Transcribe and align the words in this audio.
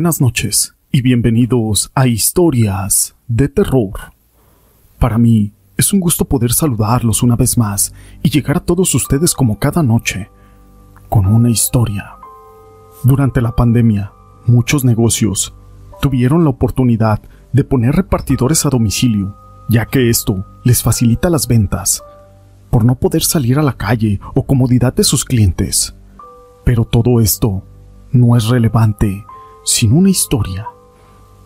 Buenas 0.00 0.22
noches 0.22 0.74
y 0.90 1.02
bienvenidos 1.02 1.90
a 1.94 2.06
Historias 2.06 3.14
de 3.28 3.50
Terror. 3.50 4.14
Para 4.98 5.18
mí 5.18 5.52
es 5.76 5.92
un 5.92 6.00
gusto 6.00 6.24
poder 6.24 6.54
saludarlos 6.54 7.22
una 7.22 7.36
vez 7.36 7.58
más 7.58 7.92
y 8.22 8.30
llegar 8.30 8.56
a 8.56 8.64
todos 8.64 8.94
ustedes 8.94 9.34
como 9.34 9.58
cada 9.58 9.82
noche, 9.82 10.30
con 11.10 11.26
una 11.26 11.50
historia. 11.50 12.14
Durante 13.04 13.42
la 13.42 13.54
pandemia, 13.54 14.10
muchos 14.46 14.86
negocios 14.86 15.52
tuvieron 16.00 16.44
la 16.44 16.50
oportunidad 16.50 17.20
de 17.52 17.64
poner 17.64 17.94
repartidores 17.94 18.64
a 18.64 18.70
domicilio, 18.70 19.36
ya 19.68 19.84
que 19.84 20.08
esto 20.08 20.46
les 20.64 20.82
facilita 20.82 21.28
las 21.28 21.46
ventas, 21.46 22.02
por 22.70 22.86
no 22.86 22.94
poder 22.94 23.22
salir 23.22 23.58
a 23.58 23.62
la 23.62 23.74
calle 23.74 24.18
o 24.34 24.46
comodidad 24.46 24.94
de 24.94 25.04
sus 25.04 25.26
clientes. 25.26 25.94
Pero 26.64 26.86
todo 26.86 27.20
esto 27.20 27.62
no 28.12 28.34
es 28.34 28.46
relevante 28.46 29.26
sin 29.64 29.92
una 29.92 30.10
historia. 30.10 30.68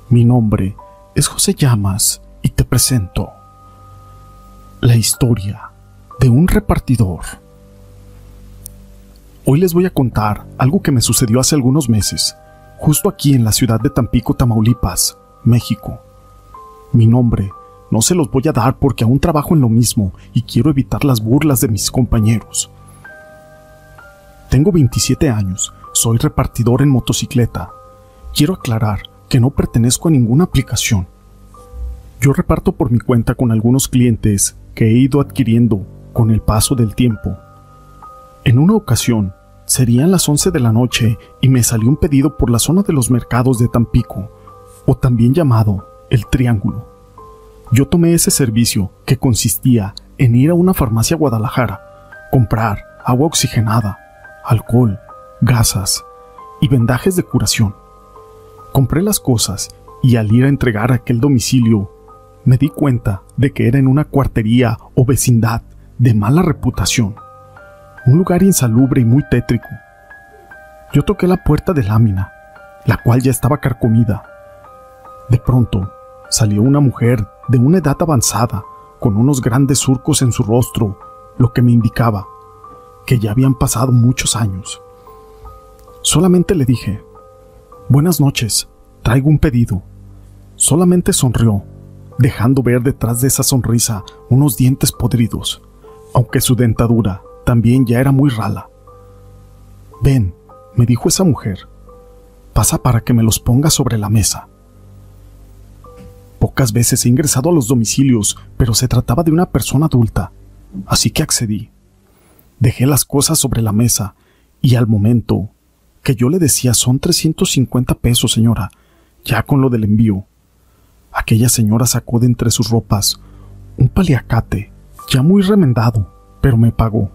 Mi 0.09 0.25
nombre 0.25 0.77
es 1.15 1.29
José 1.29 1.55
Llamas 1.55 2.21
y 2.43 2.51
te 2.51 2.65
presento 2.65 3.31
la 4.81 4.97
historia 4.97 5.71
de 6.21 6.29
un 6.29 6.47
repartidor. 6.47 7.21
Hoy 9.45 9.61
les 9.61 9.75
voy 9.75 9.87
a 9.87 9.91
contar 9.91 10.47
algo 10.59 10.81
que 10.81 10.93
me 10.93 11.01
sucedió 11.01 11.41
hace 11.41 11.55
algunos 11.55 11.89
meses, 11.89 12.37
justo 12.79 13.09
aquí 13.09 13.35
en 13.35 13.45
la 13.45 13.53
ciudad 13.53 13.81
de 13.81 13.91
Tampico, 13.91 14.35
Tamaulipas, 14.35 15.19
México. 15.43 16.01
Mi 16.93 17.07
nombre 17.07 17.51
no 17.91 18.01
se 18.01 18.15
los 18.15 18.31
voy 18.31 18.45
a 18.49 18.53
dar 18.53 18.79
porque 18.79 19.05
aún 19.05 19.21
trabajo 19.21 19.55
en 19.55 19.61
lo 19.61 19.69
mismo 19.69 20.13
y 20.33 20.43
quiero 20.43 20.71
evitar 20.71 21.05
las 21.05 21.21
burlas 21.21 21.61
de 21.61 21.69
mis 21.69 21.91
compañeros. 21.91 22.71
Tengo 24.51 24.71
27 24.73 25.29
años, 25.31 25.73
soy 25.93 26.19
repartidor 26.19 26.83
en 26.83 26.89
motocicleta. 26.89 27.71
Quiero 28.35 28.55
aclarar 28.55 29.03
que 29.29 29.39
no 29.39 29.51
pertenezco 29.51 30.09
a 30.09 30.11
ninguna 30.11 30.43
aplicación. 30.43 31.07
Yo 32.21 32.33
reparto 32.33 32.73
por 32.73 32.91
mi 32.91 32.99
cuenta 32.99 33.37
con 33.37 33.53
algunos 33.53 33.87
clientes 33.87 34.57
que 34.75 34.87
he 34.87 34.93
ido 34.93 35.21
adquiriendo 35.21 35.87
con 36.13 36.33
el 36.33 36.41
paso 36.41 36.75
del 36.75 36.97
tiempo. 36.97 37.39
En 38.43 38.59
una 38.59 38.75
ocasión, 38.75 39.33
serían 39.67 40.11
las 40.11 40.29
11 40.29 40.51
de 40.51 40.59
la 40.59 40.73
noche 40.73 41.17
y 41.41 41.49
me 41.49 41.63
salió 41.63 41.89
un 41.89 41.97
pedido 41.97 42.37
por 42.37 42.51
la 42.51 42.59
zona 42.59 42.83
de 42.83 42.93
los 42.93 43.09
mercados 43.09 43.61
de 43.61 43.69
Tampico, 43.69 44.29
o 44.85 44.97
también 44.97 45.33
llamado 45.33 45.87
el 46.11 46.27
Triángulo. 46.27 46.89
Yo 47.71 47.87
tomé 47.87 48.15
ese 48.15 48.33
servicio 48.33 48.91
que 49.07 49.17
consistía 49.17 49.95
en 50.19 50.35
ir 50.35 50.51
a 50.51 50.55
una 50.55 50.75
farmacia 50.75 51.17
Guadalajara, 51.17 52.29
comprar 52.33 52.83
agua 53.05 53.29
oxigenada, 53.29 53.97
alcohol, 54.45 54.99
gasas 55.41 56.05
y 56.61 56.67
vendajes 56.67 57.15
de 57.15 57.23
curación. 57.23 57.84
Compré 58.75 59.03
las 59.03 59.21
cosas 59.21 59.69
y 60.03 60.17
al 60.17 60.33
ir 60.33 60.45
a 60.45 60.49
entregar 60.49 60.91
aquel 60.91 61.21
domicilio, 61.21 61.93
me 62.45 62.57
di 62.57 62.71
cuenta 62.71 63.23
de 63.37 63.53
que 63.53 63.69
era 63.69 63.79
en 63.79 63.87
una 63.87 64.05
cuartería 64.05 64.79
o 64.97 65.05
vecindad 65.05 65.63
de 65.99 66.13
mala 66.13 66.43
reputación, 66.43 67.15
un 68.05 68.19
lugar 68.19 68.43
insalubre 68.43 69.01
y 69.01 69.05
muy 69.05 69.23
tétrico. 69.31 69.69
Yo 70.93 71.03
toqué 71.03 71.29
la 71.29 71.37
puerta 71.37 71.73
de 71.73 71.85
lámina, 71.85 72.33
la 72.85 72.97
cual 72.97 73.23
ya 73.23 73.31
estaba 73.31 73.59
carcomida. 73.59 74.25
De 75.29 75.39
pronto, 75.39 75.93
salió 76.29 76.61
una 76.61 76.81
mujer 76.81 77.25
de 77.47 77.59
una 77.59 77.79
edad 77.79 77.97
avanzada, 78.01 78.65
con 78.99 79.17
unos 79.17 79.41
grandes 79.41 79.79
surcos 79.79 80.21
en 80.21 80.33
su 80.33 80.43
rostro, 80.43 80.99
lo 81.39 81.53
que 81.53 81.63
me 81.63 81.71
indicaba 81.71 82.27
que 83.07 83.21
ya 83.21 83.31
habían 83.31 83.55
pasado 83.55 83.93
muchos 83.93 84.35
años. 84.35 84.83
Solamente 86.03 86.57
le 86.57 86.65
dije, 86.65 87.05
Buenas 87.87 88.19
noches, 88.19 88.67
traigo 89.03 89.29
un 89.29 89.39
pedido. 89.39 89.83
Solamente 90.57 91.13
sonrió, 91.13 91.65
dejando 92.19 92.63
ver 92.63 92.81
detrás 92.83 93.21
de 93.21 93.29
esa 93.29 93.43
sonrisa 93.43 94.05
unos 94.31 94.57
dientes 94.57 94.91
podridos, 94.91 95.61
aunque 96.15 96.41
su 96.41 96.57
dentadura 96.57 97.21
también 97.45 97.85
ya 97.85 98.01
era 98.01 98.11
muy 98.11 98.31
rala. 98.31 98.71
Ven, 100.01 100.35
me 100.75 100.87
dijo 100.87 101.11
esa 101.11 101.25
mujer, 101.25 101.69
pasa 102.55 102.79
para 102.83 103.03
que 103.03 103.13
me 103.13 103.23
los 103.23 103.39
ponga 103.39 103.69
sobre 103.69 103.99
la 103.99 104.09
mesa. 104.09 104.49
Pocas 106.39 106.73
veces 106.73 107.05
he 107.05 107.11
ingresado 107.11 107.51
a 107.51 107.53
los 107.53 107.69
domicilios, 107.69 108.39
pero 108.57 108.73
se 108.73 108.89
trataba 108.89 109.23
de 109.23 109.31
una 109.31 109.51
persona 109.51 109.87
adulta, 109.87 110.33
así 110.87 111.11
que 111.11 111.23
accedí. 111.23 111.71
Dejé 112.59 112.87
las 112.87 113.05
cosas 113.05 113.39
sobre 113.39 113.61
la 113.61 113.73
mesa 113.73 114.15
y 114.63 114.77
al 114.77 114.87
momento 114.87 115.51
que 116.05 116.15
yo 116.15 116.29
le 116.29 116.39
decía 116.39 116.75
son 116.75 117.01
350 117.01 117.95
pesos, 117.95 118.31
señora, 118.31 118.71
ya 119.25 119.43
con 119.43 119.61
lo 119.61 119.71
del 119.71 119.85
envío. 119.85 120.27
Aquella 121.11 121.49
señora 121.49 121.87
sacó 121.87 122.21
de 122.21 122.27
entre 122.27 122.51
sus 122.51 122.71
ropas 122.71 123.19
un 123.77 123.89
paliacate, 123.89 124.71
ya 125.11 125.23
muy 125.23 125.43
remendado, 125.43 126.13
pero 126.41 126.57
me 126.57 126.71
pagó. 126.71 127.11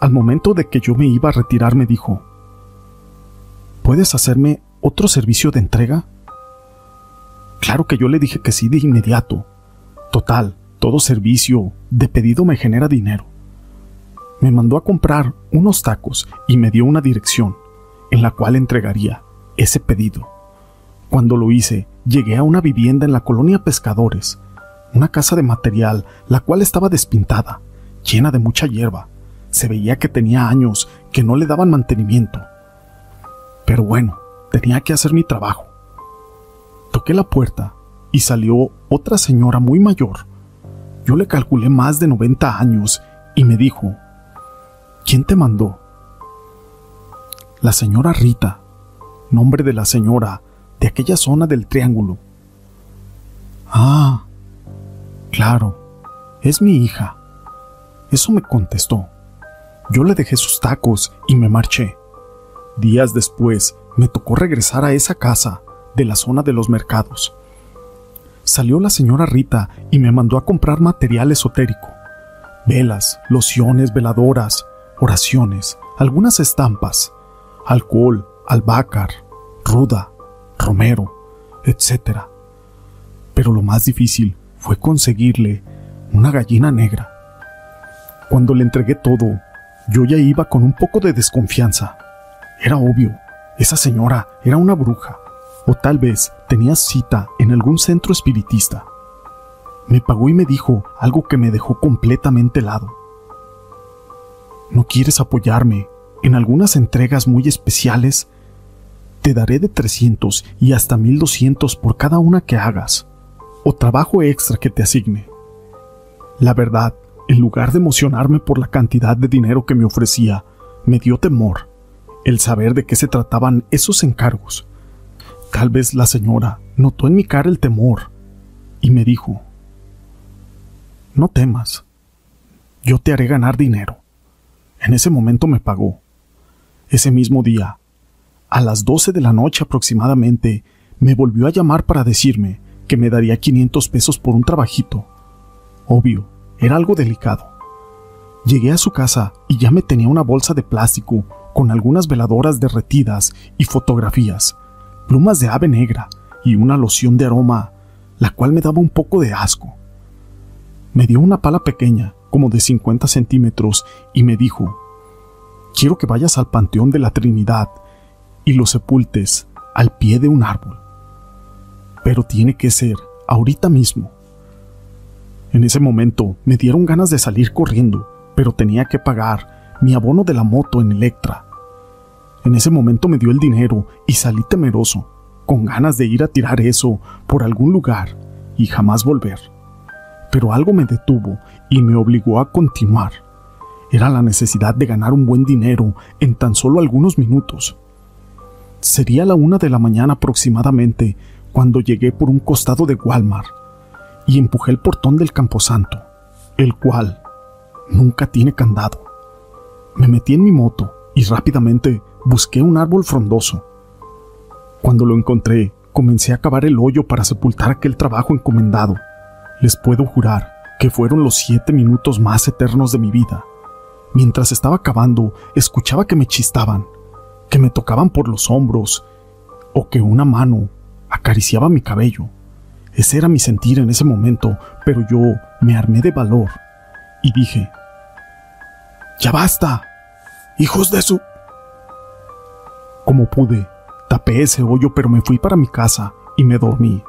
Al 0.00 0.10
momento 0.10 0.54
de 0.54 0.68
que 0.68 0.80
yo 0.80 0.94
me 0.94 1.06
iba 1.06 1.28
a 1.28 1.32
retirar 1.32 1.76
me 1.76 1.86
dijo, 1.86 2.22
¿Puedes 3.82 4.14
hacerme 4.14 4.62
otro 4.80 5.06
servicio 5.06 5.50
de 5.50 5.60
entrega? 5.60 6.04
Claro 7.60 7.86
que 7.86 7.98
yo 7.98 8.08
le 8.08 8.18
dije 8.18 8.40
que 8.40 8.52
sí 8.52 8.68
de 8.68 8.78
inmediato. 8.78 9.46
Total, 10.10 10.56
todo 10.78 10.98
servicio 10.98 11.72
de 11.90 12.08
pedido 12.08 12.44
me 12.44 12.56
genera 12.56 12.88
dinero. 12.88 13.26
Me 14.40 14.50
mandó 14.50 14.76
a 14.76 14.84
comprar 14.84 15.34
unos 15.52 15.82
tacos 15.82 16.28
y 16.46 16.56
me 16.56 16.70
dio 16.70 16.84
una 16.84 17.00
dirección 17.00 17.56
en 18.10 18.22
la 18.22 18.30
cual 18.30 18.56
entregaría 18.56 19.22
ese 19.56 19.80
pedido. 19.80 20.28
Cuando 21.10 21.36
lo 21.36 21.50
hice, 21.50 21.86
llegué 22.04 22.36
a 22.36 22.42
una 22.42 22.60
vivienda 22.60 23.06
en 23.06 23.12
la 23.12 23.20
colonia 23.20 23.64
Pescadores, 23.64 24.38
una 24.94 25.08
casa 25.08 25.36
de 25.36 25.42
material, 25.42 26.04
la 26.28 26.40
cual 26.40 26.62
estaba 26.62 26.88
despintada, 26.88 27.60
llena 28.04 28.30
de 28.30 28.38
mucha 28.38 28.66
hierba. 28.66 29.08
Se 29.50 29.68
veía 29.68 29.98
que 29.98 30.08
tenía 30.08 30.48
años 30.48 30.88
que 31.12 31.22
no 31.22 31.36
le 31.36 31.46
daban 31.46 31.70
mantenimiento. 31.70 32.40
Pero 33.66 33.82
bueno, 33.82 34.18
tenía 34.50 34.80
que 34.80 34.92
hacer 34.92 35.12
mi 35.12 35.24
trabajo. 35.24 35.66
Toqué 36.92 37.14
la 37.14 37.24
puerta 37.24 37.74
y 38.12 38.20
salió 38.20 38.70
otra 38.88 39.18
señora 39.18 39.58
muy 39.58 39.78
mayor. 39.78 40.26
Yo 41.04 41.16
le 41.16 41.26
calculé 41.26 41.68
más 41.68 41.98
de 41.98 42.08
90 42.08 42.58
años 42.58 43.02
y 43.34 43.44
me 43.44 43.56
dijo, 43.56 43.94
¿quién 45.04 45.24
te 45.24 45.36
mandó? 45.36 45.78
La 47.60 47.72
señora 47.72 48.12
Rita, 48.12 48.60
nombre 49.30 49.64
de 49.64 49.72
la 49.72 49.84
señora 49.84 50.42
de 50.78 50.86
aquella 50.86 51.16
zona 51.16 51.46
del 51.48 51.66
triángulo. 51.66 52.16
Ah, 53.66 54.24
claro, 55.32 56.38
es 56.40 56.62
mi 56.62 56.76
hija. 56.76 57.16
Eso 58.12 58.30
me 58.30 58.42
contestó. 58.42 59.06
Yo 59.90 60.04
le 60.04 60.14
dejé 60.14 60.36
sus 60.36 60.60
tacos 60.60 61.12
y 61.26 61.34
me 61.34 61.48
marché. 61.48 61.96
Días 62.76 63.12
después 63.12 63.74
me 63.96 64.06
tocó 64.06 64.36
regresar 64.36 64.84
a 64.84 64.92
esa 64.92 65.16
casa 65.16 65.60
de 65.96 66.04
la 66.04 66.14
zona 66.14 66.42
de 66.42 66.52
los 66.52 66.68
mercados. 66.68 67.34
Salió 68.44 68.78
la 68.78 68.88
señora 68.88 69.26
Rita 69.26 69.68
y 69.90 69.98
me 69.98 70.12
mandó 70.12 70.36
a 70.36 70.44
comprar 70.44 70.80
material 70.80 71.32
esotérico. 71.32 71.88
Velas, 72.66 73.18
lociones, 73.28 73.92
veladoras, 73.92 74.64
oraciones, 75.00 75.76
algunas 75.98 76.38
estampas 76.38 77.12
alcohol, 77.68 78.26
albácar, 78.46 79.10
ruda, 79.62 80.10
romero, 80.58 81.14
etc. 81.64 82.20
Pero 83.34 83.52
lo 83.52 83.60
más 83.60 83.84
difícil 83.84 84.34
fue 84.56 84.76
conseguirle 84.76 85.62
una 86.10 86.30
gallina 86.30 86.72
negra. 86.72 87.10
Cuando 88.30 88.54
le 88.54 88.64
entregué 88.64 88.94
todo, 88.94 89.38
yo 89.90 90.06
ya 90.06 90.16
iba 90.16 90.46
con 90.46 90.62
un 90.62 90.72
poco 90.72 90.98
de 91.00 91.12
desconfianza. 91.12 91.98
Era 92.62 92.78
obvio, 92.78 93.14
esa 93.58 93.76
señora 93.76 94.26
era 94.44 94.56
una 94.56 94.74
bruja, 94.74 95.18
o 95.66 95.74
tal 95.74 95.98
vez 95.98 96.32
tenía 96.48 96.74
cita 96.74 97.28
en 97.38 97.52
algún 97.52 97.76
centro 97.76 98.12
espiritista. 98.12 98.86
Me 99.88 100.00
pagó 100.00 100.30
y 100.30 100.32
me 100.32 100.46
dijo 100.46 100.84
algo 100.98 101.22
que 101.28 101.36
me 101.36 101.50
dejó 101.50 101.78
completamente 101.78 102.60
helado. 102.60 102.90
¿No 104.70 104.84
quieres 104.84 105.20
apoyarme 105.20 105.86
en 106.22 106.34
algunas 106.34 106.76
entregas 106.76 107.28
muy 107.28 107.46
especiales, 107.48 108.28
te 109.22 109.34
daré 109.34 109.58
de 109.58 109.68
300 109.68 110.44
y 110.60 110.72
hasta 110.72 110.96
1200 110.96 111.76
por 111.76 111.96
cada 111.96 112.18
una 112.18 112.40
que 112.40 112.56
hagas, 112.56 113.06
o 113.64 113.74
trabajo 113.74 114.22
extra 114.22 114.56
que 114.56 114.70
te 114.70 114.82
asigne. 114.82 115.28
La 116.40 116.54
verdad, 116.54 116.94
en 117.28 117.40
lugar 117.40 117.72
de 117.72 117.78
emocionarme 117.78 118.40
por 118.40 118.58
la 118.58 118.68
cantidad 118.68 119.16
de 119.16 119.28
dinero 119.28 119.66
que 119.66 119.74
me 119.74 119.84
ofrecía, 119.84 120.44
me 120.86 120.98
dio 120.98 121.18
temor 121.18 121.68
el 122.24 122.40
saber 122.40 122.74
de 122.74 122.84
qué 122.84 122.96
se 122.96 123.08
trataban 123.08 123.64
esos 123.70 124.02
encargos. 124.02 124.66
Tal 125.52 125.70
vez 125.70 125.94
la 125.94 126.06
señora 126.06 126.58
notó 126.76 127.06
en 127.06 127.14
mi 127.14 127.24
cara 127.24 127.48
el 127.48 127.58
temor 127.58 128.10
y 128.80 128.90
me 128.90 129.04
dijo, 129.04 129.42
No 131.14 131.28
temas, 131.28 131.84
yo 132.82 132.98
te 132.98 133.12
haré 133.12 133.26
ganar 133.26 133.56
dinero. 133.56 133.98
En 134.80 134.94
ese 134.94 135.10
momento 135.10 135.46
me 135.46 135.60
pagó 135.60 136.00
ese 136.90 137.10
mismo 137.10 137.42
día, 137.42 137.78
a 138.48 138.60
las 138.60 138.84
doce 138.84 139.12
de 139.12 139.20
la 139.20 139.32
noche 139.32 139.64
aproximadamente, 139.64 140.64
me 140.98 141.14
volvió 141.14 141.46
a 141.46 141.50
llamar 141.50 141.84
para 141.84 142.04
decirme 142.04 142.60
que 142.86 142.96
me 142.96 143.10
daría 143.10 143.38
500 143.38 143.88
pesos 143.88 144.18
por 144.18 144.34
un 144.34 144.42
trabajito. 144.42 145.06
Obvio, 145.86 146.26
era 146.58 146.76
algo 146.76 146.94
delicado. 146.94 147.46
Llegué 148.44 148.72
a 148.72 148.78
su 148.78 148.90
casa 148.90 149.34
y 149.48 149.58
ya 149.58 149.70
me 149.70 149.82
tenía 149.82 150.08
una 150.08 150.22
bolsa 150.22 150.54
de 150.54 150.62
plástico 150.62 151.24
con 151.54 151.70
algunas 151.70 152.08
veladoras 152.08 152.60
derretidas 152.60 153.32
y 153.58 153.64
fotografías, 153.64 154.56
plumas 155.06 155.40
de 155.40 155.48
ave 155.48 155.68
negra 155.68 156.08
y 156.44 156.56
una 156.56 156.76
loción 156.76 157.16
de 157.16 157.26
aroma, 157.26 157.72
la 158.18 158.30
cual 158.30 158.52
me 158.52 158.60
daba 158.60 158.80
un 158.80 158.88
poco 158.88 159.20
de 159.20 159.32
asco. 159.32 159.74
Me 160.94 161.06
dio 161.06 161.20
una 161.20 161.42
pala 161.42 161.60
pequeña, 161.60 162.14
como 162.30 162.48
de 162.48 162.60
50 162.60 163.06
centímetros, 163.06 163.84
y 164.14 164.22
me 164.22 164.36
dijo, 164.36 164.76
quiero 165.78 165.96
que 165.96 166.06
vayas 166.06 166.38
al 166.38 166.48
Panteón 166.48 166.90
de 166.90 166.98
la 166.98 167.12
Trinidad 167.12 167.68
y 168.44 168.54
lo 168.54 168.66
sepultes 168.66 169.46
al 169.76 169.96
pie 169.96 170.18
de 170.18 170.26
un 170.26 170.42
árbol. 170.42 170.76
Pero 172.02 172.24
tiene 172.24 172.56
que 172.56 172.72
ser 172.72 172.96
ahorita 173.28 173.68
mismo. 173.68 174.10
En 175.52 175.62
ese 175.62 175.78
momento 175.78 176.34
me 176.44 176.56
dieron 176.56 176.84
ganas 176.84 177.10
de 177.10 177.18
salir 177.20 177.52
corriendo, 177.52 178.08
pero 178.34 178.50
tenía 178.50 178.86
que 178.86 178.98
pagar 178.98 179.78
mi 179.80 179.94
abono 179.94 180.24
de 180.24 180.34
la 180.34 180.42
moto 180.42 180.80
en 180.80 180.90
Electra. 180.90 181.44
En 182.44 182.56
ese 182.56 182.70
momento 182.70 183.06
me 183.06 183.18
dio 183.18 183.30
el 183.30 183.38
dinero 183.38 183.86
y 184.08 184.14
salí 184.14 184.42
temeroso, 184.50 185.08
con 185.46 185.64
ganas 185.64 185.96
de 185.96 186.06
ir 186.06 186.24
a 186.24 186.28
tirar 186.28 186.60
eso 186.60 187.00
por 187.28 187.44
algún 187.44 187.72
lugar 187.72 188.18
y 188.56 188.66
jamás 188.66 189.04
volver. 189.04 189.38
Pero 190.32 190.52
algo 190.52 190.72
me 190.72 190.86
detuvo 190.86 191.38
y 191.70 191.82
me 191.82 191.94
obligó 191.94 192.40
a 192.40 192.50
continuar. 192.50 193.27
Era 193.90 194.10
la 194.10 194.22
necesidad 194.22 194.74
de 194.74 194.86
ganar 194.86 195.12
un 195.12 195.24
buen 195.24 195.44
dinero 195.44 195.94
en 196.20 196.34
tan 196.34 196.54
solo 196.54 196.80
algunos 196.80 197.16
minutos. 197.16 197.76
Sería 198.80 199.24
la 199.24 199.34
una 199.34 199.58
de 199.58 199.70
la 199.70 199.78
mañana 199.78 200.14
aproximadamente 200.14 201.16
cuando 201.52 201.80
llegué 201.80 202.12
por 202.12 202.28
un 202.28 202.38
costado 202.38 202.84
de 202.86 202.94
Walmart 202.94 203.48
y 204.26 204.38
empujé 204.38 204.72
el 204.72 204.78
portón 204.78 205.16
del 205.16 205.32
camposanto, 205.32 205.98
el 206.58 206.74
cual 206.74 207.22
nunca 207.90 208.26
tiene 208.26 208.52
candado. 208.52 209.04
Me 209.96 210.06
metí 210.06 210.34
en 210.34 210.44
mi 210.44 210.52
moto 210.52 210.92
y 211.14 211.24
rápidamente 211.24 212.02
busqué 212.24 212.60
un 212.60 212.76
árbol 212.76 213.04
frondoso. 213.04 213.64
Cuando 214.82 215.06
lo 215.06 215.16
encontré, 215.16 215.72
comencé 215.92 216.32
a 216.32 216.38
cavar 216.38 216.66
el 216.66 216.78
hoyo 216.78 217.04
para 217.04 217.24
sepultar 217.24 217.70
aquel 217.70 217.96
trabajo 217.96 218.34
encomendado. 218.34 218.94
Les 219.60 219.76
puedo 219.76 220.04
jurar 220.04 220.52
que 220.78 220.90
fueron 220.90 221.24
los 221.24 221.34
siete 221.34 221.72
minutos 221.72 222.20
más 222.20 222.46
eternos 222.46 222.92
de 222.92 222.98
mi 222.98 223.10
vida. 223.10 223.44
Mientras 224.14 224.52
estaba 224.52 224.82
cavando, 224.82 225.34
escuchaba 225.54 226.06
que 226.06 226.16
me 226.16 226.26
chistaban, 226.26 226.86
que 227.50 227.58
me 227.58 227.70
tocaban 227.70 228.10
por 228.10 228.28
los 228.28 228.50
hombros, 228.50 229.04
o 229.74 229.88
que 229.88 230.00
una 230.00 230.24
mano 230.24 230.68
acariciaba 231.10 231.68
mi 231.68 231.80
cabello. 231.80 232.28
Ese 232.94 233.18
era 233.18 233.28
mi 233.28 233.38
sentir 233.38 233.78
en 233.78 233.90
ese 233.90 234.04
momento, 234.04 234.58
pero 234.84 235.06
yo 235.08 235.18
me 235.60 235.76
armé 235.76 236.00
de 236.00 236.10
valor 236.10 236.48
y 237.22 237.32
dije, 237.32 237.70
Ya 239.20 239.30
basta, 239.30 239.82
hijos 240.58 240.90
de 240.90 241.02
su... 241.02 241.20
Como 243.04 243.26
pude, 243.26 243.66
tapé 244.08 244.42
ese 244.42 244.62
hoyo, 244.62 244.94
pero 244.94 245.08
me 245.08 245.22
fui 245.22 245.38
para 245.38 245.56
mi 245.56 245.68
casa 245.68 246.12
y 246.36 246.44
me 246.44 246.58
dormí. 246.58 247.02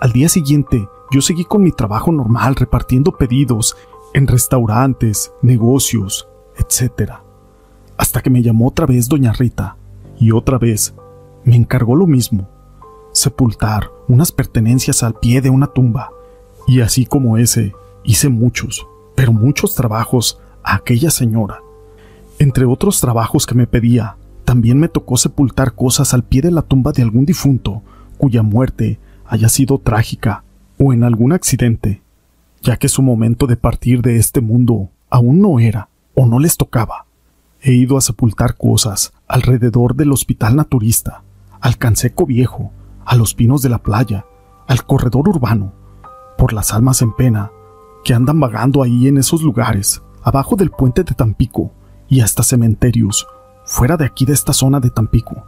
Al 0.00 0.12
día 0.12 0.28
siguiente, 0.28 0.88
yo 1.10 1.20
seguí 1.20 1.44
con 1.44 1.62
mi 1.62 1.72
trabajo 1.72 2.12
normal 2.12 2.54
repartiendo 2.54 3.12
pedidos 3.12 3.76
en 4.14 4.26
restaurantes, 4.26 5.32
negocios, 5.42 6.28
etc. 6.56 7.12
Hasta 7.96 8.22
que 8.22 8.30
me 8.30 8.42
llamó 8.42 8.68
otra 8.68 8.86
vez 8.86 9.08
doña 9.08 9.32
Rita 9.32 9.76
y 10.18 10.32
otra 10.32 10.58
vez 10.58 10.94
me 11.44 11.56
encargó 11.56 11.96
lo 11.96 12.06
mismo, 12.06 12.48
sepultar 13.12 13.90
unas 14.08 14.32
pertenencias 14.32 15.02
al 15.02 15.14
pie 15.14 15.40
de 15.40 15.50
una 15.50 15.66
tumba. 15.68 16.10
Y 16.66 16.80
así 16.80 17.06
como 17.06 17.38
ese, 17.38 17.72
hice 18.04 18.28
muchos, 18.28 18.86
pero 19.14 19.32
muchos 19.32 19.74
trabajos 19.74 20.38
a 20.62 20.76
aquella 20.76 21.10
señora. 21.10 21.60
Entre 22.38 22.64
otros 22.64 23.00
trabajos 23.00 23.46
que 23.46 23.54
me 23.54 23.66
pedía, 23.66 24.16
también 24.44 24.78
me 24.78 24.88
tocó 24.88 25.16
sepultar 25.16 25.74
cosas 25.74 26.14
al 26.14 26.24
pie 26.24 26.42
de 26.42 26.50
la 26.50 26.62
tumba 26.62 26.92
de 26.92 27.02
algún 27.02 27.24
difunto 27.24 27.82
cuya 28.18 28.42
muerte 28.42 28.98
haya 29.26 29.48
sido 29.48 29.78
trágica 29.78 30.44
o 30.78 30.92
en 30.92 31.04
algún 31.04 31.32
accidente, 31.32 32.02
ya 32.62 32.76
que 32.76 32.88
su 32.88 33.02
momento 33.02 33.46
de 33.46 33.56
partir 33.56 34.02
de 34.02 34.16
este 34.16 34.40
mundo 34.40 34.90
aún 35.08 35.40
no 35.40 35.58
era 35.58 35.88
o 36.14 36.26
no 36.26 36.38
les 36.38 36.56
tocaba. 36.56 37.06
He 37.62 37.72
ido 37.72 37.96
a 37.96 38.00
sepultar 38.00 38.56
cosas 38.56 39.12
alrededor 39.28 39.94
del 39.94 40.12
hospital 40.12 40.56
naturista, 40.56 41.22
al 41.60 41.76
Canseco 41.76 42.26
Viejo, 42.26 42.72
a 43.04 43.16
los 43.16 43.34
pinos 43.34 43.62
de 43.62 43.68
la 43.68 43.78
playa, 43.78 44.24
al 44.66 44.84
corredor 44.84 45.28
urbano, 45.28 45.72
por 46.38 46.52
las 46.52 46.72
almas 46.72 47.02
en 47.02 47.12
pena 47.14 47.50
que 48.04 48.14
andan 48.14 48.40
vagando 48.40 48.82
ahí 48.82 49.08
en 49.08 49.18
esos 49.18 49.42
lugares, 49.42 50.02
abajo 50.22 50.56
del 50.56 50.70
puente 50.70 51.04
de 51.04 51.14
Tampico 51.14 51.72
y 52.08 52.20
hasta 52.20 52.42
cementerios, 52.42 53.26
fuera 53.64 53.96
de 53.96 54.06
aquí 54.06 54.24
de 54.24 54.32
esta 54.32 54.52
zona 54.52 54.80
de 54.80 54.90
Tampico. 54.90 55.44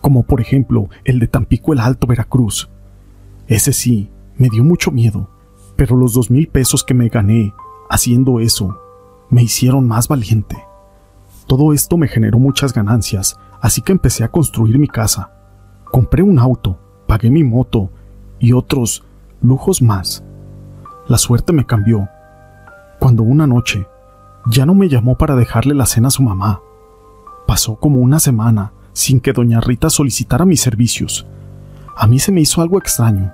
Como 0.00 0.22
por 0.22 0.40
ejemplo 0.40 0.88
el 1.04 1.18
de 1.18 1.26
Tampico 1.26 1.72
el 1.72 1.80
Alto 1.80 2.06
Veracruz. 2.06 2.68
Ese 3.46 3.72
sí, 3.72 4.10
me 4.36 4.48
dio 4.48 4.62
mucho 4.64 4.90
miedo, 4.90 5.28
pero 5.80 5.96
los 5.96 6.12
dos 6.12 6.30
mil 6.30 6.46
pesos 6.46 6.84
que 6.84 6.92
me 6.92 7.08
gané 7.08 7.54
haciendo 7.88 8.38
eso 8.38 8.78
me 9.30 9.42
hicieron 9.42 9.88
más 9.88 10.08
valiente. 10.08 10.62
Todo 11.46 11.72
esto 11.72 11.96
me 11.96 12.06
generó 12.06 12.38
muchas 12.38 12.74
ganancias, 12.74 13.38
así 13.62 13.80
que 13.80 13.92
empecé 13.92 14.22
a 14.22 14.30
construir 14.30 14.78
mi 14.78 14.88
casa. 14.88 15.32
Compré 15.90 16.22
un 16.22 16.38
auto, 16.38 16.78
pagué 17.06 17.30
mi 17.30 17.44
moto 17.44 17.90
y 18.38 18.52
otros 18.52 19.04
lujos 19.40 19.80
más. 19.80 20.22
La 21.08 21.16
suerte 21.16 21.54
me 21.54 21.64
cambió. 21.64 22.10
Cuando 22.98 23.22
una 23.22 23.46
noche 23.46 23.86
ya 24.50 24.66
no 24.66 24.74
me 24.74 24.90
llamó 24.90 25.16
para 25.16 25.34
dejarle 25.34 25.72
la 25.72 25.86
cena 25.86 26.08
a 26.08 26.10
su 26.10 26.22
mamá. 26.22 26.60
Pasó 27.46 27.76
como 27.76 28.00
una 28.00 28.20
semana 28.20 28.74
sin 28.92 29.18
que 29.18 29.32
doña 29.32 29.62
Rita 29.62 29.88
solicitara 29.88 30.44
mis 30.44 30.60
servicios. 30.60 31.26
A 31.96 32.06
mí 32.06 32.18
se 32.18 32.32
me 32.32 32.42
hizo 32.42 32.60
algo 32.60 32.76
extraño, 32.76 33.32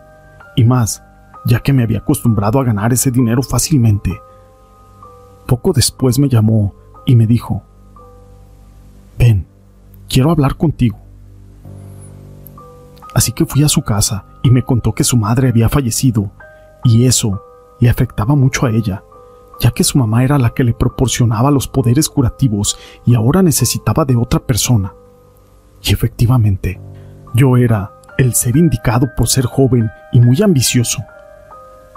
y 0.55 0.63
más, 0.63 1.03
ya 1.47 1.61
que 1.61 1.73
me 1.73 1.85
había 1.85 1.99
acostumbrado 1.99 2.59
a 2.59 2.65
ganar 2.65 2.93
ese 2.93 3.11
dinero 3.11 3.43
fácilmente. 3.43 4.21
Poco 5.47 5.73
después 5.73 6.19
me 6.19 6.29
llamó 6.29 6.75
y 7.07 7.15
me 7.15 7.27
dijo, 7.27 7.63
Ven, 9.17 9.47
quiero 10.09 10.33
hablar 10.33 10.57
contigo. 10.57 10.99
Así 13.15 13.33
que 13.33 13.47
fui 13.47 13.63
a 13.63 13.69
su 13.69 13.83
casa 13.83 14.25
y 14.43 14.51
me 14.51 14.63
contó 14.63 14.93
que 14.93 15.05
su 15.05 15.17
madre 15.17 15.49
había 15.49 15.69
fallecido, 15.69 16.31
y 16.85 17.07
eso 17.07 17.41
le 17.81 17.89
afectaba 17.89 18.35
mucho 18.35 18.67
a 18.67 18.71
ella, 18.71 19.03
ya 19.61 19.71
que 19.71 19.85
su 19.85 19.99
mamá 19.99 20.25
era 20.25 20.39
la 20.39 20.51
que 20.51 20.65
le 20.65 20.75
proporcionaba 20.75 21.51
los 21.51 21.69
poderes 21.69 22.09
curativos 22.09 22.77
y 23.07 23.15
ahora 23.15 23.43
necesitaba 23.43 24.05
de 24.05 24.17
otra 24.17 24.41
persona. 24.41 24.93
Y 25.83 25.93
efectivamente, 25.93 26.81
yo 27.35 27.57
era 27.57 27.93
el 28.19 28.35
ser 28.35 28.57
indicado 28.57 29.09
por 29.17 29.29
ser 29.29 29.47
joven 29.47 29.89
y 30.13 30.21
muy 30.21 30.43
ambicioso. 30.43 31.03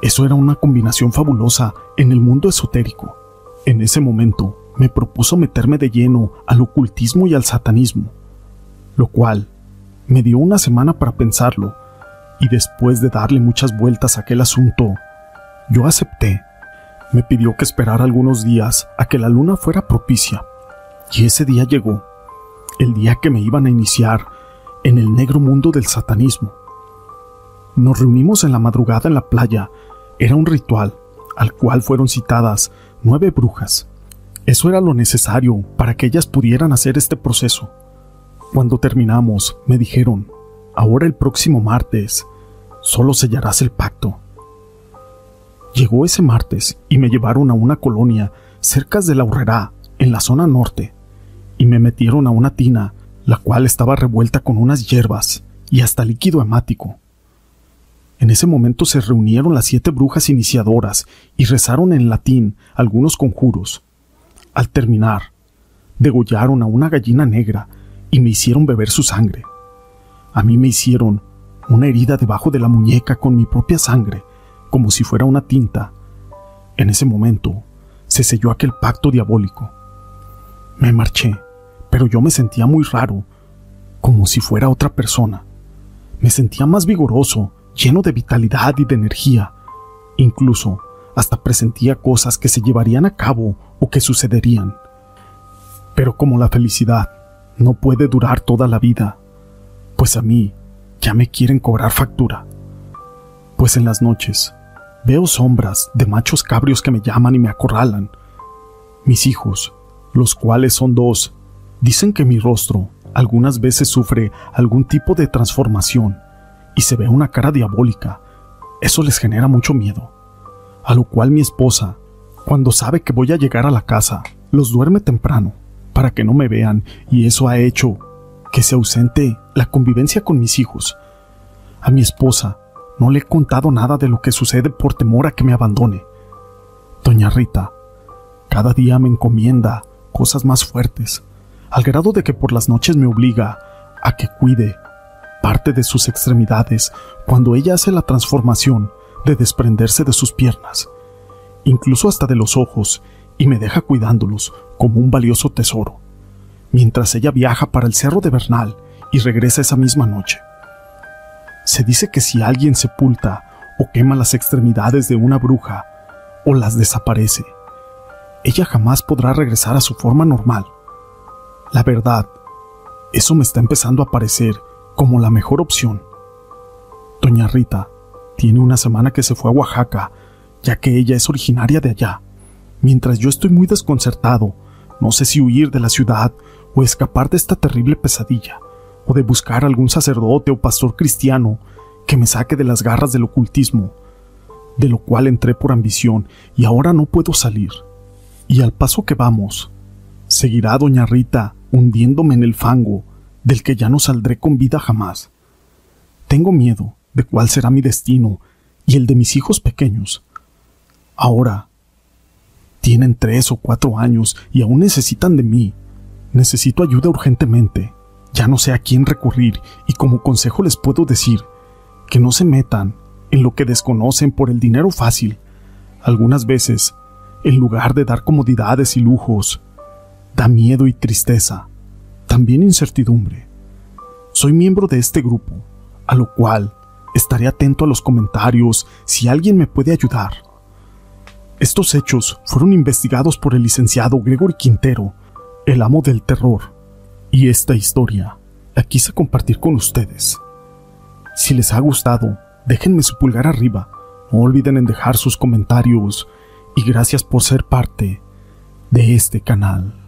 Eso 0.02 0.26
era 0.26 0.36
una 0.36 0.56
combinación 0.56 1.12
fabulosa 1.12 1.74
en 1.98 2.12
el 2.12 2.20
mundo 2.20 2.50
esotérico. 2.50 3.16
En 3.66 3.82
ese 3.82 4.00
momento 4.00 4.58
me 4.78 4.88
propuso 4.88 5.36
meterme 5.36 5.78
de 5.78 5.90
lleno 5.90 6.32
al 6.48 6.62
ocultismo 6.62 7.28
y 7.28 7.34
al 7.34 7.44
satanismo, 7.44 8.12
lo 8.96 9.08
cual 9.08 9.48
me 10.08 10.24
dio 10.24 10.38
una 10.38 10.58
semana 10.58 10.94
para 10.94 11.12
pensarlo, 11.12 11.76
y 12.40 12.48
después 12.48 13.02
de 13.02 13.10
darle 13.10 13.40
muchas 13.40 13.78
vueltas 13.78 14.18
a 14.18 14.22
aquel 14.22 14.40
asunto, 14.40 14.94
yo 15.70 15.86
acepté. 15.86 16.42
Me 17.12 17.24
pidió 17.24 17.56
que 17.58 17.66
esperara 17.66 18.06
algunos 18.06 18.44
días 18.44 18.88
a 18.98 19.06
que 19.06 19.20
la 19.20 19.28
luna 19.30 19.58
fuera 19.58 19.88
propicia, 19.88 20.46
y 21.12 21.26
ese 21.26 21.44
día 21.44 21.66
llegó, 21.66 22.04
el 22.80 22.94
día 22.94 23.18
que 23.22 23.30
me 23.30 23.42
iban 23.42 23.66
a 23.66 23.70
iniciar 23.70 24.22
en 24.84 24.98
el 24.98 25.14
negro 25.14 25.40
mundo 25.40 25.72
del 25.72 25.86
satanismo. 25.86 26.54
Nos 27.76 28.00
reunimos 28.00 28.44
en 28.44 28.52
la 28.52 28.60
madrugada 28.60 29.08
en 29.10 29.14
la 29.14 29.30
playa. 29.30 29.70
Era 30.20 30.36
un 30.36 30.46
ritual 30.46 30.94
al 31.38 31.54
cual 31.54 31.82
fueron 31.82 32.10
citadas 32.10 32.72
nueve 33.02 33.32
brujas. 33.32 33.88
Eso 34.46 34.68
era 34.68 34.82
lo 34.82 34.94
necesario 34.94 35.64
para 35.78 35.96
que 35.96 36.08
ellas 36.08 36.28
pudieran 36.28 36.74
hacer 36.74 36.98
este 36.98 37.16
proceso. 37.16 37.72
Cuando 38.54 38.80
terminamos, 38.80 39.58
me 39.66 39.78
dijeron, 39.78 40.28
ahora 40.76 41.06
el 41.06 41.14
próximo 41.14 41.62
martes, 41.62 42.26
solo 42.82 43.14
sellarás 43.14 43.62
el 43.62 43.70
pacto. 43.70 44.18
Llegó 45.74 46.04
ese 46.04 46.22
martes 46.22 46.78
y 46.90 46.98
me 46.98 47.10
llevaron 47.10 47.50
a 47.52 47.54
una 47.54 47.78
colonia 47.78 48.34
cerca 48.60 49.00
de 49.00 49.16
la 49.16 49.24
Horrera, 49.24 49.72
en 50.00 50.12
la 50.12 50.20
zona 50.20 50.48
norte, 50.48 50.94
y 51.58 51.66
me 51.66 51.80
metieron 51.80 52.28
a 52.28 52.32
una 52.32 52.56
tina, 52.56 52.94
la 53.26 53.38
cual 53.38 53.66
estaba 53.66 53.96
revuelta 53.96 54.42
con 54.42 54.58
unas 54.58 54.90
hierbas 54.90 55.44
y 55.70 55.82
hasta 55.82 56.04
líquido 56.04 56.42
hemático. 56.42 56.98
En 58.20 58.30
ese 58.30 58.46
momento 58.46 58.84
se 58.84 59.00
reunieron 59.00 59.54
las 59.54 59.66
siete 59.66 59.92
brujas 59.92 60.30
iniciadoras 60.30 61.06
y 61.38 61.46
rezaron 61.46 61.94
en 61.94 62.10
latín 62.10 62.58
algunos 62.76 63.16
conjuros. 63.16 63.82
Al 64.54 64.70
terminar, 64.70 65.32
degollaron 66.00 66.62
a 66.62 66.66
una 66.66 66.90
gallina 66.90 67.26
negra 67.26 67.70
y 68.12 68.20
me 68.20 68.32
hicieron 68.32 68.66
beber 68.66 68.90
su 68.90 69.04
sangre. 69.04 69.44
A 70.34 70.44
mí 70.44 70.58
me 70.58 70.68
hicieron 70.68 71.22
una 71.70 71.88
herida 71.88 72.18
debajo 72.18 72.52
de 72.52 72.60
la 72.60 72.68
muñeca 72.68 73.16
con 73.16 73.38
mi 73.38 73.46
propia 73.46 73.80
sangre, 73.80 74.24
como 74.70 74.92
si 74.92 75.06
fuera 75.06 75.24
una 75.24 75.48
tinta. 75.48 75.94
En 76.76 76.90
ese 76.90 77.06
momento 77.06 77.64
se 78.08 78.24
selló 78.24 78.52
aquel 78.52 78.74
pacto 78.82 79.12
diabólico. 79.12 79.72
Me 80.78 80.92
marché, 80.92 81.40
pero 81.90 82.06
yo 82.08 82.20
me 82.20 82.32
sentía 82.32 82.66
muy 82.66 82.84
raro, 82.84 83.24
como 84.02 84.26
si 84.26 84.42
fuera 84.42 84.70
otra 84.70 84.90
persona. 84.90 85.44
Me 86.20 86.30
sentía 86.30 86.66
más 86.66 86.86
vigoroso, 86.86 87.54
lleno 87.82 88.02
de 88.02 88.12
vitalidad 88.12 88.76
y 88.78 88.86
de 88.86 88.96
energía. 88.96 89.54
Incluso 90.18 90.82
hasta 91.16 91.42
presentía 91.42 91.96
cosas 91.96 92.38
que 92.38 92.50
se 92.50 92.62
llevarían 92.62 93.06
a 93.06 93.16
cabo 93.16 93.56
o 93.80 93.90
que 93.90 94.02
sucederían. 94.02 94.76
Pero 95.96 96.18
como 96.18 96.38
la 96.38 96.50
felicidad 96.50 97.10
no 97.58 97.74
puede 97.74 98.08
durar 98.08 98.42
toda 98.42 98.68
la 98.68 98.80
vida, 98.80 99.18
pues 99.96 100.18
a 100.18 100.22
mí 100.22 100.54
ya 101.02 101.14
me 101.14 101.28
quieren 101.28 101.60
cobrar 101.60 101.92
factura. 101.92 102.46
Pues 103.58 103.78
en 103.78 103.86
las 103.86 104.02
noches 104.02 104.54
veo 105.06 105.26
sombras 105.28 105.90
de 105.94 106.06
machos 106.06 106.44
cabrios 106.44 106.82
que 106.82 106.92
me 106.92 107.02
llaman 107.02 107.36
y 107.36 107.40
me 107.40 107.50
acorralan. 107.50 108.10
Mis 109.06 109.26
hijos, 109.26 109.74
los 110.14 110.36
cuales 110.36 110.74
son 110.74 110.96
dos, 110.96 111.34
dicen 111.82 112.14
que 112.14 112.26
mi 112.26 112.40
rostro 112.40 112.90
algunas 113.14 113.60
veces 113.60 113.88
sufre 113.88 114.32
algún 114.54 114.84
tipo 114.84 115.16
de 115.16 115.28
transformación 115.28 116.18
y 116.80 116.82
se 116.82 116.96
ve 116.96 117.10
una 117.10 117.28
cara 117.28 117.52
diabólica. 117.52 118.22
Eso 118.80 119.04
les 119.04 119.18
genera 119.18 119.50
mucho 119.50 119.74
miedo. 119.74 120.14
A 120.86 120.96
lo 120.96 121.04
cual 121.04 121.30
mi 121.30 121.42
esposa, 121.42 121.98
cuando 122.46 122.72
sabe 122.72 123.02
que 123.02 123.12
voy 123.12 123.34
a 123.34 123.36
llegar 123.36 123.66
a 123.66 123.70
la 123.70 123.82
casa, 123.82 124.24
los 124.50 124.72
duerme 124.72 125.02
temprano 125.02 125.52
para 125.92 126.12
que 126.12 126.24
no 126.24 126.34
me 126.34 126.48
vean 126.48 126.86
y 127.12 127.28
eso 127.28 127.50
ha 127.50 127.58
hecho 127.58 127.98
que 128.54 128.64
se 128.64 128.76
ausente 128.76 129.38
la 129.56 129.66
convivencia 129.66 130.24
con 130.24 130.40
mis 130.40 130.58
hijos. 130.58 130.98
A 131.82 131.92
mi 131.92 132.00
esposa 132.00 132.60
no 132.98 133.10
le 133.10 133.20
he 133.20 133.24
contado 133.24 133.72
nada 133.72 133.98
de 133.98 134.08
lo 134.08 134.22
que 134.22 134.32
sucede 134.32 134.70
por 134.70 134.94
temor 134.94 135.28
a 135.28 135.32
que 135.32 135.44
me 135.44 135.52
abandone. 135.52 136.06
Doña 137.04 137.30
Rita, 137.30 137.74
cada 138.50 138.72
día 138.72 139.00
me 139.00 139.10
encomienda 139.10 139.84
cosas 140.14 140.46
más 140.46 140.64
fuertes, 140.64 141.26
al 141.72 141.84
grado 141.84 142.14
de 142.14 142.24
que 142.24 142.34
por 142.34 142.54
las 142.54 142.70
noches 142.70 142.96
me 142.96 143.06
obliga 143.06 143.60
a 144.02 144.16
que 144.16 144.30
cuide 144.40 144.78
parte 145.42 145.74
de 145.74 145.84
sus 145.84 146.08
extremidades 146.08 146.92
cuando 147.26 147.56
ella 147.56 147.76
hace 147.76 147.92
la 147.92 148.02
transformación 148.02 148.92
de 149.26 149.36
desprenderse 149.36 150.04
de 150.04 150.14
sus 150.14 150.32
piernas, 150.32 150.90
incluso 151.64 152.08
hasta 152.08 152.26
de 152.26 152.36
los 152.36 152.58
ojos, 152.58 153.02
y 153.38 153.48
me 153.48 153.58
deja 153.58 153.82
cuidándolos 153.82 154.54
como 154.78 155.00
un 155.00 155.12
valioso 155.12 155.50
tesoro 155.50 156.00
mientras 156.72 157.16
ella 157.16 157.32
viaja 157.32 157.68
para 157.68 157.88
el 157.88 157.94
cerro 157.94 158.22
de 158.22 158.30
Bernal 158.30 158.78
y 159.12 159.20
regresa 159.20 159.62
esa 159.62 159.76
misma 159.76 160.06
noche. 160.06 160.40
Se 161.66 161.84
dice 161.84 162.10
que 162.12 162.22
si 162.22 162.42
alguien 162.42 162.76
sepulta 162.76 163.76
o 163.80 163.90
quema 163.94 164.16
las 164.16 164.34
extremidades 164.34 165.08
de 165.08 165.16
una 165.16 165.38
bruja 165.38 165.86
o 166.46 166.54
las 166.54 166.78
desaparece, 166.78 167.44
ella 168.44 168.66
jamás 168.66 169.02
podrá 169.02 169.34
regresar 169.34 169.76
a 169.76 169.82
su 169.82 169.94
forma 169.96 170.26
normal. 170.26 170.66
La 171.72 171.84
verdad, 171.84 172.28
eso 173.14 173.36
me 173.36 173.44
está 173.44 173.60
empezando 173.60 174.02
a 174.02 174.10
parecer 174.12 174.56
como 175.00 175.22
la 175.22 175.30
mejor 175.30 175.62
opción. 175.62 176.02
Doña 177.22 177.48
Rita 177.48 177.88
tiene 178.36 178.60
una 178.60 178.76
semana 178.76 179.12
que 179.12 179.24
se 179.24 179.34
fue 179.34 179.50
a 179.50 179.54
Oaxaca, 179.54 180.12
ya 180.62 180.76
que 180.76 180.98
ella 180.98 181.16
es 181.16 181.30
originaria 181.30 181.80
de 181.80 181.92
allá. 181.92 182.22
Mientras 182.82 183.18
yo 183.18 183.30
estoy 183.30 183.50
muy 183.50 183.66
desconcertado, 183.66 184.56
no 185.00 185.14
sé 185.14 185.24
si 185.24 185.40
huir 185.40 185.72
de 185.72 185.80
la 185.80 185.88
ciudad 185.88 186.34
o 186.76 186.84
escapar 186.84 187.30
de 187.30 187.38
esta 187.38 187.56
terrible 187.56 187.96
pesadilla, 187.96 188.60
o 189.06 189.14
de 189.14 189.22
buscar 189.22 189.64
algún 189.64 189.88
sacerdote 189.88 190.52
o 190.52 190.60
pastor 190.60 190.98
cristiano 190.98 191.60
que 192.06 192.18
me 192.18 192.28
saque 192.28 192.58
de 192.58 192.66
las 192.66 192.84
garras 192.84 193.14
del 193.14 193.24
ocultismo, 193.24 193.94
de 194.78 194.90
lo 194.90 194.98
cual 194.98 195.28
entré 195.28 195.56
por 195.56 195.72
ambición 195.72 196.28
y 196.58 196.66
ahora 196.66 196.92
no 196.92 197.06
puedo 197.06 197.32
salir. 197.32 197.72
Y 198.50 198.64
al 198.64 198.74
paso 198.74 199.06
que 199.06 199.16
vamos, 199.16 199.72
seguirá 200.28 200.78
doña 200.78 201.06
Rita 201.06 201.56
hundiéndome 201.72 202.34
en 202.34 202.44
el 202.44 202.54
fango 202.54 203.06
del 203.50 203.64
que 203.64 203.76
ya 203.76 203.90
no 203.90 203.98
saldré 203.98 204.38
con 204.38 204.60
vida 204.60 204.78
jamás. 204.78 205.32
Tengo 206.28 206.52
miedo 206.52 206.94
de 207.16 207.24
cuál 207.24 207.50
será 207.50 207.72
mi 207.72 207.82
destino 207.82 208.40
y 208.86 208.96
el 208.96 209.08
de 209.08 209.16
mis 209.16 209.36
hijos 209.36 209.60
pequeños. 209.60 210.24
Ahora, 211.16 211.68
tienen 212.80 213.16
tres 213.16 213.52
o 213.52 213.56
cuatro 213.56 213.98
años 213.98 214.38
y 214.52 214.62
aún 214.62 214.82
necesitan 214.82 215.36
de 215.36 215.42
mí. 215.42 215.74
Necesito 216.32 216.84
ayuda 216.84 217.10
urgentemente. 217.10 217.92
Ya 218.34 218.48
no 218.48 218.60
sé 218.60 218.72
a 218.72 218.78
quién 218.78 219.08
recurrir 219.08 219.60
y 219.88 219.94
como 219.94 220.22
consejo 220.22 220.62
les 220.62 220.78
puedo 220.78 221.06
decir 221.06 221.40
que 222.08 222.20
no 222.20 222.32
se 222.32 222.46
metan 222.46 222.94
en 223.32 223.42
lo 223.42 223.56
que 223.56 223.66
desconocen 223.66 224.32
por 224.32 224.52
el 224.52 224.60
dinero 224.60 224.92
fácil. 224.92 225.40
Algunas 226.04 226.46
veces, 226.46 226.94
en 227.44 227.56
lugar 227.56 227.96
de 227.96 228.06
dar 228.06 228.24
comodidades 228.24 228.96
y 228.96 229.00
lujos, 229.00 229.60
da 230.36 230.48
miedo 230.48 230.86
y 230.86 230.94
tristeza, 230.94 231.69
también 232.30 232.62
incertidumbre. 232.62 233.48
Soy 234.34 234.54
miembro 234.54 234.88
de 234.88 235.00
este 235.00 235.22
grupo, 235.22 235.52
a 236.06 236.14
lo 236.14 236.34
cual 236.36 236.72
estaré 237.16 237.48
atento 237.48 237.86
a 237.86 237.88
los 237.88 238.04
comentarios 238.04 238.86
si 239.06 239.28
alguien 239.28 239.58
me 239.58 239.66
puede 239.66 239.92
ayudar. 239.92 240.34
Estos 241.60 241.96
hechos 241.96 242.40
fueron 242.46 242.72
investigados 242.72 243.36
por 243.36 243.56
el 243.56 243.64
licenciado 243.64 244.22
Gregory 244.22 244.54
Quintero, 244.54 245.14
el 245.66 245.82
amo 245.82 246.04
del 246.04 246.22
terror, 246.22 246.72
y 247.32 247.50
esta 247.50 247.76
historia 247.76 248.38
la 248.76 248.84
quise 248.84 249.12
compartir 249.12 249.60
con 249.60 249.74
ustedes. 249.74 250.38
Si 251.36 251.56
les 251.56 251.74
ha 251.74 251.80
gustado, 251.80 252.38
déjenme 252.68 253.02
su 253.02 253.18
pulgar 253.18 253.48
arriba, 253.48 253.90
no 254.32 254.40
olviden 254.40 254.78
en 254.78 254.86
dejar 254.86 255.18
sus 255.18 255.36
comentarios 255.36 256.28
y 256.76 256.84
gracias 256.84 257.24
por 257.24 257.42
ser 257.42 257.64
parte 257.64 258.22
de 258.92 259.16
este 259.16 259.42
canal. 259.42 259.99